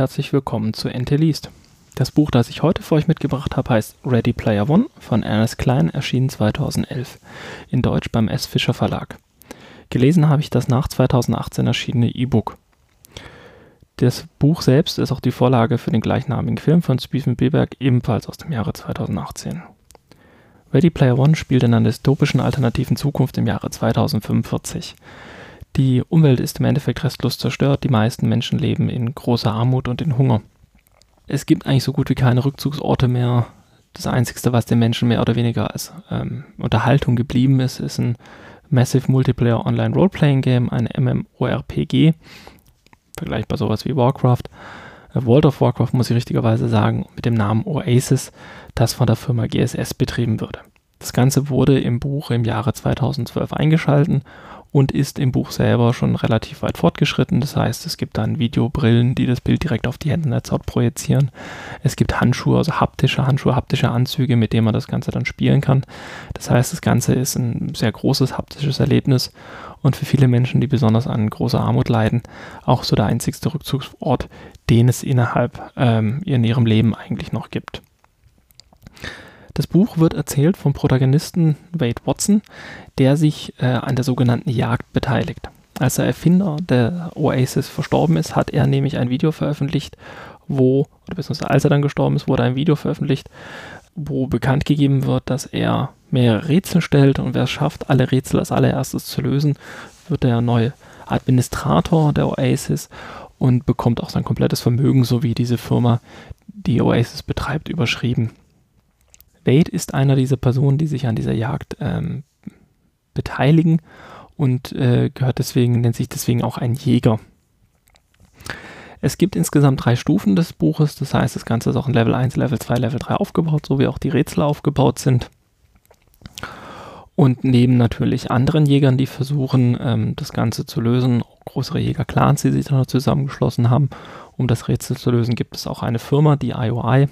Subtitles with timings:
[0.00, 1.50] Herzlich willkommen zu NT.
[1.94, 5.58] Das Buch, das ich heute für euch mitgebracht habe, heißt Ready Player One von Ernest
[5.58, 7.18] Klein, erschienen 2011,
[7.68, 8.46] in Deutsch beim S.
[8.46, 9.18] Fischer Verlag.
[9.90, 12.56] Gelesen habe ich das nach 2018 erschienene E-Book.
[13.96, 18.26] Das Buch selbst ist auch die Vorlage für den gleichnamigen Film von Steven Spielberg, ebenfalls
[18.26, 19.62] aus dem Jahre 2018.
[20.72, 24.96] Ready Player One spielt in einer dystopischen alternativen Zukunft im Jahre 2045.
[25.76, 30.02] Die Umwelt ist im Endeffekt restlos zerstört, die meisten Menschen leben in großer Armut und
[30.02, 30.42] in Hunger.
[31.26, 33.46] Es gibt eigentlich so gut wie keine Rückzugsorte mehr.
[33.92, 38.16] Das Einzige, was den Menschen mehr oder weniger als ähm, Unterhaltung geblieben ist, ist ein
[38.68, 42.14] Massive Multiplayer Online Role-Playing Game, ein MMORPG,
[43.16, 44.44] vergleichbar sowas wie Warcraft.
[45.14, 48.32] Äh, World of Warcraft muss ich richtigerweise sagen, mit dem Namen Oasis,
[48.74, 50.60] das von der Firma GSS betrieben würde.
[51.00, 54.22] Das Ganze wurde im Buch im Jahre 2012 eingeschalten
[54.70, 57.40] und ist im Buch selber schon relativ weit fortgeschritten.
[57.40, 61.30] Das heißt, es gibt dann Videobrillen, die das Bild direkt auf die Netzhaut projizieren.
[61.82, 65.62] Es gibt Handschuhe, also haptische Handschuhe, haptische Anzüge, mit denen man das Ganze dann spielen
[65.62, 65.84] kann.
[66.34, 69.32] Das heißt, das Ganze ist ein sehr großes haptisches Erlebnis
[69.82, 72.22] und für viele Menschen, die besonders an großer Armut leiden,
[72.64, 74.28] auch so der einzigste Rückzugsort,
[74.68, 77.82] den es innerhalb ähm, in ihrem Leben eigentlich noch gibt.
[79.60, 82.40] Das Buch wird erzählt vom Protagonisten Wade Watson,
[82.96, 85.50] der sich äh, an der sogenannten Jagd beteiligt.
[85.78, 89.98] Als der Erfinder der Oasis verstorben ist, hat er nämlich ein Video veröffentlicht,
[90.48, 93.28] wo, oder beziehungsweise als er dann gestorben ist, wurde ein Video veröffentlicht,
[93.94, 98.40] wo bekannt gegeben wird, dass er mehrere Rätsel stellt und wer es schafft, alle Rätsel
[98.40, 99.58] als allererstes zu lösen,
[100.08, 100.72] wird der neue
[101.04, 102.88] Administrator der Oasis
[103.38, 106.00] und bekommt auch sein komplettes Vermögen sowie diese Firma,
[106.46, 108.30] die Oasis betreibt, überschrieben.
[109.44, 112.24] Wade ist einer dieser Personen, die sich an dieser Jagd ähm,
[113.14, 113.80] beteiligen
[114.36, 117.18] und äh, gehört deswegen, nennt sich deswegen auch ein Jäger.
[119.02, 122.14] Es gibt insgesamt drei Stufen des Buches, das heißt, das Ganze ist auch in Level
[122.14, 125.30] 1, Level 2, Level 3 aufgebaut, so wie auch die Rätsel aufgebaut sind.
[127.16, 132.50] Und neben natürlich anderen Jägern, die versuchen, ähm, das Ganze zu lösen, größere Jägerclans, die
[132.50, 133.90] sich dann zusammengeschlossen haben,
[134.36, 137.08] um das Rätsel zu lösen, gibt es auch eine Firma, die IOI,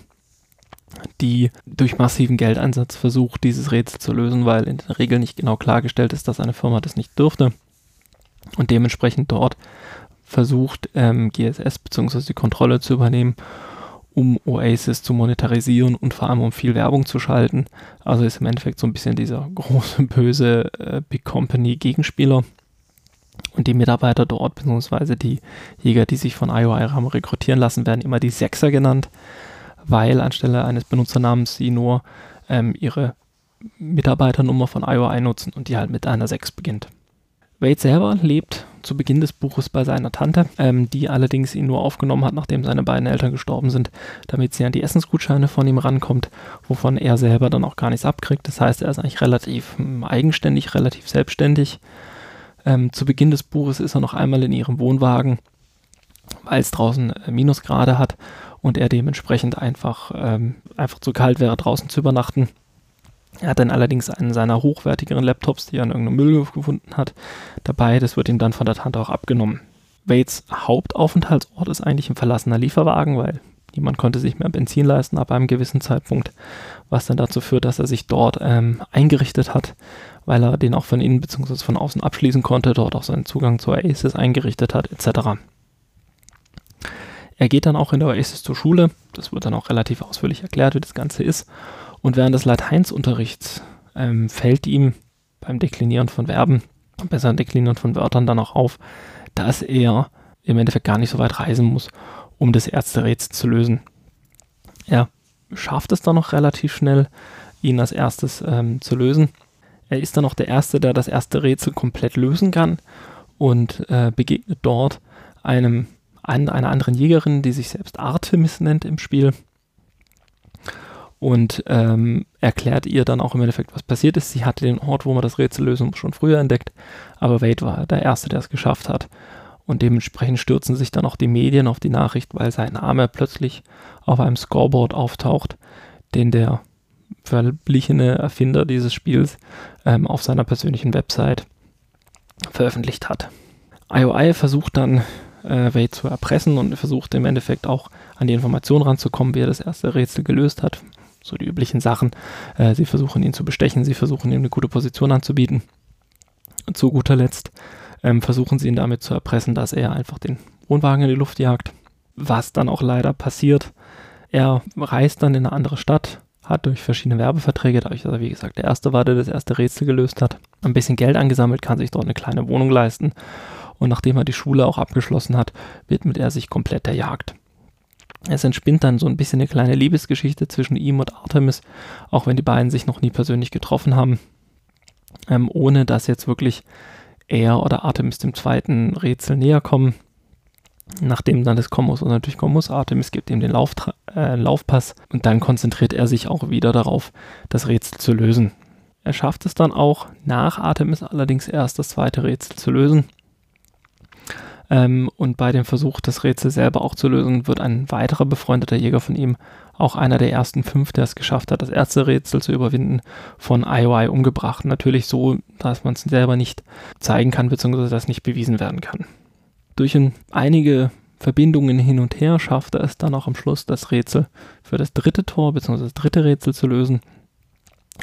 [1.21, 5.57] die durch massiven Geldeinsatz versucht, dieses Rätsel zu lösen, weil in der Regel nicht genau
[5.57, 7.53] klargestellt ist, dass eine Firma das nicht dürfte.
[8.57, 9.57] Und dementsprechend dort
[10.25, 12.21] versucht ähm, GSS bzw.
[12.21, 13.35] die Kontrolle zu übernehmen,
[14.15, 17.67] um Oasis zu monetarisieren und vor allem um viel Werbung zu schalten.
[18.05, 22.45] Also ist im Endeffekt so ein bisschen dieser große, böse äh, Big Company Gegenspieler.
[23.53, 25.41] Und die Mitarbeiter dort, beziehungsweise die
[25.81, 29.09] Jäger, die sich von IOI haben rekrutieren lassen, werden immer die Sechser genannt
[29.85, 32.03] weil anstelle eines Benutzernamens sie nur
[32.49, 33.15] ähm, ihre
[33.79, 36.89] Mitarbeiternummer von IOI nutzen und die halt mit einer 6 beginnt.
[37.61, 41.81] Wade selber lebt zu Beginn des Buches bei seiner Tante, ähm, die allerdings ihn nur
[41.81, 43.91] aufgenommen hat, nachdem seine beiden Eltern gestorben sind,
[44.29, 46.31] damit sie an die Essensgutscheine von ihm rankommt,
[46.69, 48.47] wovon er selber dann auch gar nichts abkriegt.
[48.47, 51.81] Das heißt, er ist eigentlich relativ ähm, eigenständig, relativ selbstständig.
[52.65, 55.39] Ähm, zu Beginn des Buches ist er noch einmal in ihrem Wohnwagen,
[56.49, 58.17] weil es draußen äh, Minusgrade hat
[58.61, 62.49] und er dementsprechend einfach, ähm, einfach zu kalt wäre, draußen zu übernachten.
[63.41, 67.15] Er hat dann allerdings einen seiner hochwertigeren Laptops, die er in irgendeinem Müll gefunden hat,
[67.63, 67.99] dabei.
[67.99, 69.61] Das wird ihm dann von der Tante auch abgenommen.
[70.07, 73.41] Waits Hauptaufenthaltsort ist eigentlich ein verlassener Lieferwagen, weil
[73.77, 76.33] niemand konnte sich mehr Benzin leisten ab einem gewissen Zeitpunkt,
[76.89, 79.77] was dann dazu führt, dass er sich dort ähm, eingerichtet hat,
[80.25, 81.57] weil er den auch von innen bzw.
[81.57, 85.39] von außen abschließen konnte, dort auch seinen Zugang zur Aces eingerichtet hat, etc.
[87.39, 88.91] Er geht dann auch in der Oasis zur Schule.
[89.13, 91.49] Das wird dann auch relativ ausführlich erklärt, wie das Ganze ist.
[92.03, 93.63] Und während des Lateinsunterrichts
[93.95, 94.95] ähm, fällt ihm
[95.41, 96.63] beim Deklinieren von Verben,
[97.09, 98.79] besser Deklinieren von Wörtern dann auch auf,
[99.35, 100.11] dass er
[100.43, 101.89] im Endeffekt gar nicht so weit reisen muss,
[102.39, 103.81] um das erste Rätsel zu lösen.
[104.87, 105.09] Er
[105.55, 107.09] schafft es dann noch relativ schnell,
[107.63, 109.31] ihn als erstes ähm, zu lösen.
[109.89, 112.79] Er ist dann auch der Erste, der das erste Rätsel komplett lösen kann
[113.39, 115.01] und äh, begegnet dort
[115.43, 115.87] einem
[116.23, 119.33] an einer anderen Jägerin, die sich selbst Artemis nennt im Spiel.
[121.21, 124.31] Und ähm, erklärt ihr dann auch im Endeffekt, was passiert ist.
[124.31, 126.73] Sie hatte den Ort, wo man das Rätsel lösen schon früher entdeckt,
[127.19, 129.09] aber Wade war der Erste, der es geschafft hat.
[129.67, 133.63] Und dementsprechend stürzen sich dann auch die Medien auf die Nachricht, weil sein Name plötzlich
[134.07, 135.59] auf einem Scoreboard auftaucht,
[136.15, 136.63] den der
[137.25, 139.37] verblichene Erfinder dieses Spiels
[139.85, 141.47] ähm, auf seiner persönlichen Website
[142.51, 143.29] veröffentlicht hat.
[143.93, 145.03] IOI versucht dann
[145.49, 149.47] äh, Wade zu erpressen und versucht im Endeffekt auch an die Informationen ranzukommen, wie er
[149.47, 150.81] das erste Rätsel gelöst hat.
[151.23, 152.11] So die üblichen Sachen.
[152.57, 155.63] Äh, sie versuchen ihn zu bestechen, sie versuchen ihm eine gute Position anzubieten.
[156.67, 157.51] Und zu guter Letzt
[158.03, 161.39] ähm, versuchen sie ihn damit zu erpressen, dass er einfach den Wohnwagen in die Luft
[161.39, 161.73] jagt.
[162.21, 163.73] was dann auch leider passiert.
[164.31, 168.29] Er reist dann in eine andere Stadt, hat durch verschiedene Werbeverträge, dadurch, dass er wie
[168.29, 171.79] gesagt der Erste war, der das erste Rätsel gelöst hat, ein bisschen Geld angesammelt, kann
[171.79, 173.13] sich dort eine kleine Wohnung leisten
[173.79, 175.53] und nachdem er die Schule auch abgeschlossen hat,
[175.87, 177.35] widmet er sich komplett der Jagd.
[178.29, 181.61] Es entspinnt dann so ein bisschen eine kleine Liebesgeschichte zwischen ihm und Artemis,
[182.11, 184.19] auch wenn die beiden sich noch nie persönlich getroffen haben,
[185.29, 186.65] ähm, ohne dass jetzt wirklich
[187.29, 189.95] er oder Artemis dem zweiten Rätsel näher kommen.
[191.03, 193.73] Nachdem dann das kommen und natürlich kommen Artemis gibt ihm den Lauf,
[194.15, 197.13] äh, Laufpass und dann konzentriert er sich auch wieder darauf,
[197.51, 198.53] das Rätsel zu lösen.
[199.05, 203.05] Er schafft es dann auch, nach Artemis allerdings erst das zweite Rätsel zu lösen.
[204.71, 208.77] Ähm, und bei dem Versuch, das Rätsel selber auch zu lösen, wird ein weiterer befreundeter
[208.77, 209.37] Jäger von ihm,
[209.75, 213.01] auch einer der ersten fünf, der es geschafft hat, das erste Rätsel zu überwinden,
[213.39, 214.65] von IOI umgebracht.
[214.65, 216.63] Natürlich so, dass man es selber nicht
[216.99, 219.07] zeigen kann, beziehungsweise das nicht bewiesen werden kann.
[219.77, 223.91] Durch ein, einige Verbindungen hin und her schafft er es dann auch am Schluss, das
[223.91, 224.27] Rätsel
[224.63, 227.01] für das dritte Tor, beziehungsweise das dritte Rätsel zu lösen.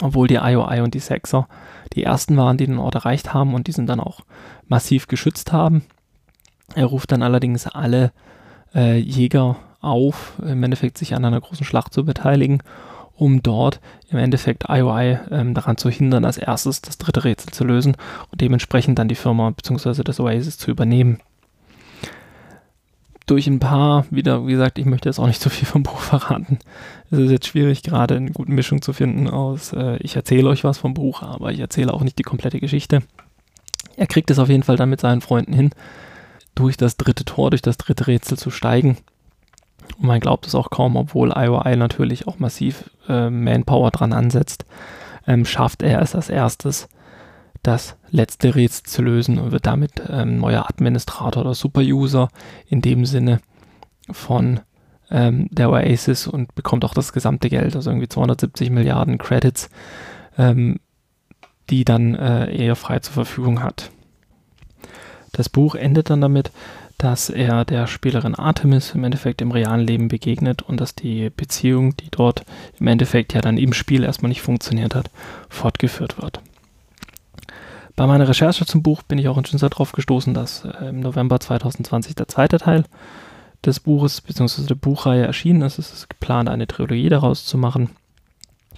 [0.02, 1.48] Obwohl die IOI und die Sechser
[1.94, 4.22] die ersten waren, die den Ort erreicht haben und diesen dann auch
[4.68, 5.84] massiv geschützt haben.
[6.74, 8.12] Er ruft dann allerdings alle
[8.74, 12.64] äh, Jäger auf, im Endeffekt sich an einer großen Schlacht zu beteiligen,
[13.16, 13.80] um dort
[14.10, 17.96] im Endeffekt IOI ähm, daran zu hindern, als erstes das dritte Rätsel zu lösen
[18.32, 20.04] und dementsprechend dann die Firma bzw.
[20.04, 21.20] das Oasis zu übernehmen.
[23.26, 26.00] Durch ein paar, wieder, wie gesagt, ich möchte jetzt auch nicht so viel vom Buch
[26.00, 26.60] verraten.
[27.10, 30.64] Es ist jetzt schwierig, gerade eine gute Mischung zu finden aus, äh, ich erzähle euch
[30.64, 33.02] was vom Buch, aber ich erzähle auch nicht die komplette Geschichte.
[33.98, 35.70] Er kriegt es auf jeden Fall dann mit seinen Freunden hin,
[36.56, 38.98] durch das dritte Tor, durch das dritte Rätsel zu steigen.
[39.98, 44.66] Und man glaubt es auch kaum, obwohl IOI natürlich auch massiv äh, Manpower dran ansetzt,
[45.28, 46.88] ähm, schafft er es als erstes,
[47.64, 52.30] das letzte Rätsel zu lösen und wird damit ähm, neuer Administrator oder Superuser
[52.68, 53.40] in dem Sinne
[54.12, 54.60] von
[55.10, 59.70] ähm, der Oasis und bekommt auch das gesamte Geld, also irgendwie 270 Milliarden Credits,
[60.38, 60.80] ähm,
[61.70, 63.92] die dann äh, er frei zur Verfügung hat.
[65.36, 66.50] Das Buch endet dann damit,
[66.98, 71.98] dass er der Spielerin Artemis im Endeffekt im realen Leben begegnet und dass die Beziehung,
[71.98, 72.46] die dort
[72.80, 75.12] im Endeffekt ja dann im Spiel erstmal nicht funktioniert hat,
[75.50, 76.40] fortgeführt wird.
[77.98, 81.02] Bei meiner Recherche zum Buch bin ich auch in Schünzer darauf gestoßen, dass äh, im
[81.02, 82.86] November 2020 der zweite Teil
[83.66, 84.64] des Buches bzw.
[84.64, 85.80] der Buchreihe erschienen ist.
[85.80, 87.90] Es ist geplant, eine Trilogie daraus zu machen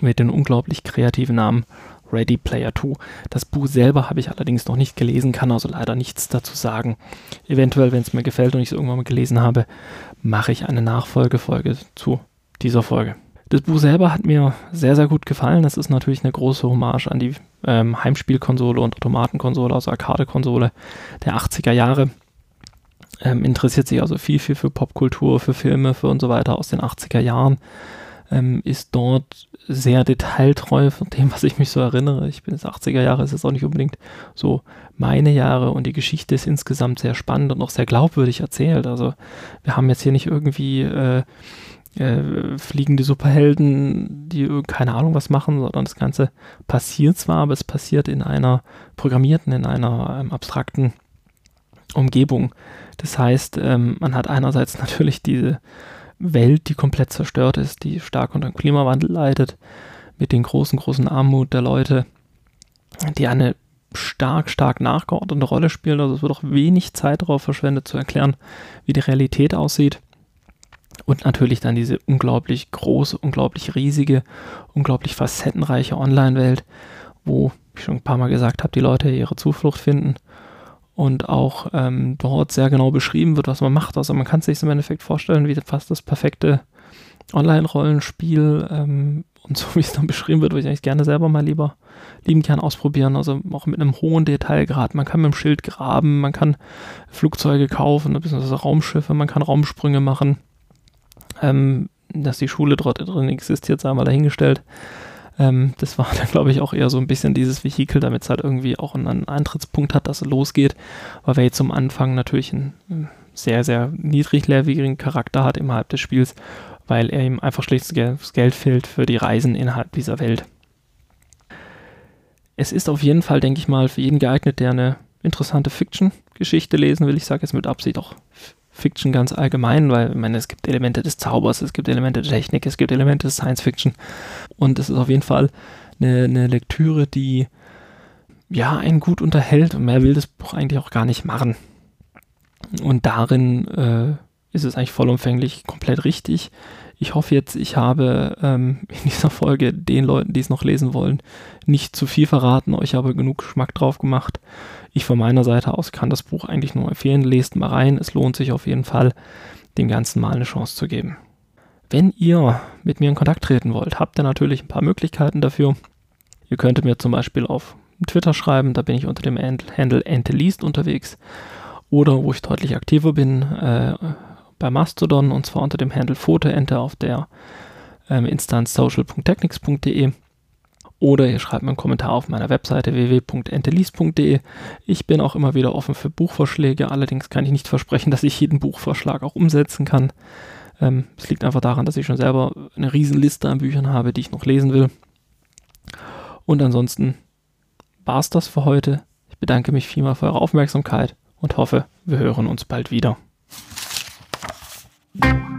[0.01, 1.65] mit dem unglaublich kreativen Namen
[2.11, 2.93] Ready Player 2.
[3.29, 6.97] Das Buch selber habe ich allerdings noch nicht gelesen, kann also leider nichts dazu sagen.
[7.47, 9.65] Eventuell, wenn es mir gefällt und ich es irgendwann mal gelesen habe,
[10.21, 12.19] mache ich eine Nachfolgefolge zu
[12.61, 13.15] dieser Folge.
[13.49, 15.63] Das Buch selber hat mir sehr, sehr gut gefallen.
[15.63, 17.33] Das ist natürlich eine große Hommage an die
[17.65, 20.71] ähm, Heimspielkonsole und Automatenkonsole, also Arcade-Konsole
[21.23, 22.09] der 80er Jahre.
[23.21, 26.67] Ähm, interessiert sich also viel, viel für Popkultur, für Filme, für und so weiter aus
[26.67, 27.57] den 80er Jahren.
[28.29, 32.27] Ähm, ist dort sehr detailtreu von dem, was ich mich so erinnere.
[32.27, 33.97] Ich bin jetzt 80er Jahre, ist jetzt auch nicht unbedingt
[34.35, 34.61] so
[34.97, 38.87] meine Jahre und die Geschichte ist insgesamt sehr spannend und auch sehr glaubwürdig erzählt.
[38.87, 39.13] Also
[39.63, 41.23] wir haben jetzt hier nicht irgendwie äh,
[41.99, 46.31] äh, fliegende Superhelden, die keine Ahnung was machen, sondern das Ganze
[46.67, 48.63] passiert zwar, aber es passiert in einer
[48.95, 50.93] programmierten, in einer ähm, abstrakten
[51.93, 52.53] Umgebung.
[52.97, 55.59] Das heißt, ähm, man hat einerseits natürlich diese
[56.19, 59.57] Welt, die komplett zerstört ist, die stark unter dem Klimawandel leidet,
[60.17, 62.05] mit den großen, großen Armut der Leute,
[63.17, 63.55] die eine
[63.93, 65.99] stark, stark nachgeordnete Rolle spielen.
[65.99, 68.35] Also es wird auch wenig Zeit darauf verschwendet zu erklären,
[68.85, 70.01] wie die Realität aussieht.
[71.05, 74.23] Und natürlich dann diese unglaublich große, unglaublich riesige,
[74.73, 76.63] unglaublich facettenreiche Online-Welt,
[77.23, 80.15] wo, wie ich schon ein paar Mal gesagt habe, die Leute ihre Zuflucht finden
[80.97, 83.97] und auch ähm, dort sehr genau beschrieben wird, was man macht.
[83.97, 86.61] Also man kann sich im Endeffekt vorstellen, wie fast das perfekte
[87.33, 91.45] Online-Rollenspiel ähm, und so wie es dann beschrieben wird, würde ich eigentlich gerne selber mal
[91.45, 91.75] lieber
[92.25, 93.15] lieben gern ausprobieren.
[93.15, 94.95] Also auch mit einem hohen Detailgrad.
[94.95, 96.57] Man kann mit dem Schild graben, man kann
[97.09, 100.39] Flugzeuge kaufen, beziehungsweise Raumschiffe, man kann Raumsprünge machen.
[101.43, 104.63] Ähm, dass die Schule dort drin existiert, sei mal dahingestellt.
[105.39, 108.29] Ähm, das war dann, glaube ich, auch eher so ein bisschen dieses Vehikel, damit es
[108.29, 110.75] halt irgendwie auch einen Eintrittspunkt hat, dass es losgeht,
[111.25, 116.35] weil wir jetzt zum Anfang natürlich einen sehr, sehr niedrigleveligen Charakter hat innerhalb des Spiels,
[116.87, 120.45] weil er ihm einfach schlicht das Geld fehlt für die Reisen innerhalb dieser Welt.
[122.55, 126.77] Es ist auf jeden Fall, denke ich mal, für jeden geeignet, der eine interessante Fiction-Geschichte
[126.77, 127.17] lesen will.
[127.17, 128.15] Ich sage jetzt mit Absicht auch
[128.77, 132.31] Fiction ganz allgemein, weil ich meine, es gibt Elemente des Zaubers, es gibt Elemente der
[132.31, 133.93] Technik, es gibt Elemente des Science Fiction
[134.57, 135.49] und es ist auf jeden Fall
[135.99, 137.47] eine, eine Lektüre, die
[138.49, 141.55] ja einen gut unterhält und mehr will das Buch eigentlich auch gar nicht machen.
[142.83, 144.26] Und darin äh,
[144.57, 146.51] ist es eigentlich vollumfänglich komplett richtig.
[146.99, 150.93] Ich hoffe jetzt, ich habe ähm, in dieser Folge den Leuten, die es noch lesen
[150.93, 151.21] wollen,
[151.65, 154.39] nicht zu viel verraten, euch aber genug Geschmack drauf gemacht.
[154.93, 157.21] Ich von meiner Seite aus kann das Buch eigentlich nur empfehlen.
[157.21, 159.13] Lest mal rein, es lohnt sich auf jeden Fall,
[159.77, 161.17] dem Ganzen mal eine Chance zu geben.
[161.89, 165.75] Wenn ihr mit mir in Kontakt treten wollt, habt ihr natürlich ein paar Möglichkeiten dafür.
[166.49, 167.75] Ihr könntet mir zum Beispiel auf
[168.07, 171.17] Twitter schreiben, da bin ich unter dem Handle Enteleast unterwegs.
[171.89, 173.93] Oder wo ich deutlich aktiver bin, äh,
[174.59, 177.27] bei Mastodon und zwar unter dem Handle Fotoente auf der
[178.09, 180.11] ähm, Instanz social.technics.de
[180.99, 184.39] oder ihr schreibt mir einen Kommentar auf meiner Webseite www.entelease.de.
[184.85, 188.39] Ich bin auch immer wieder offen für Buchvorschläge, allerdings kann ich nicht versprechen, dass ich
[188.39, 190.11] jeden Buchvorschlag auch umsetzen kann.
[190.81, 194.11] Ähm, es ähm, liegt einfach daran, dass ich schon selber eine Riesenliste an Büchern habe,
[194.11, 194.89] die ich noch lesen will.
[196.45, 197.15] Und ansonsten
[198.05, 199.03] war es das für heute.
[199.29, 203.17] Ich bedanke mich vielmals für eure Aufmerksamkeit und hoffe, wir hören uns bald wieder.
[205.19, 205.56] Bye.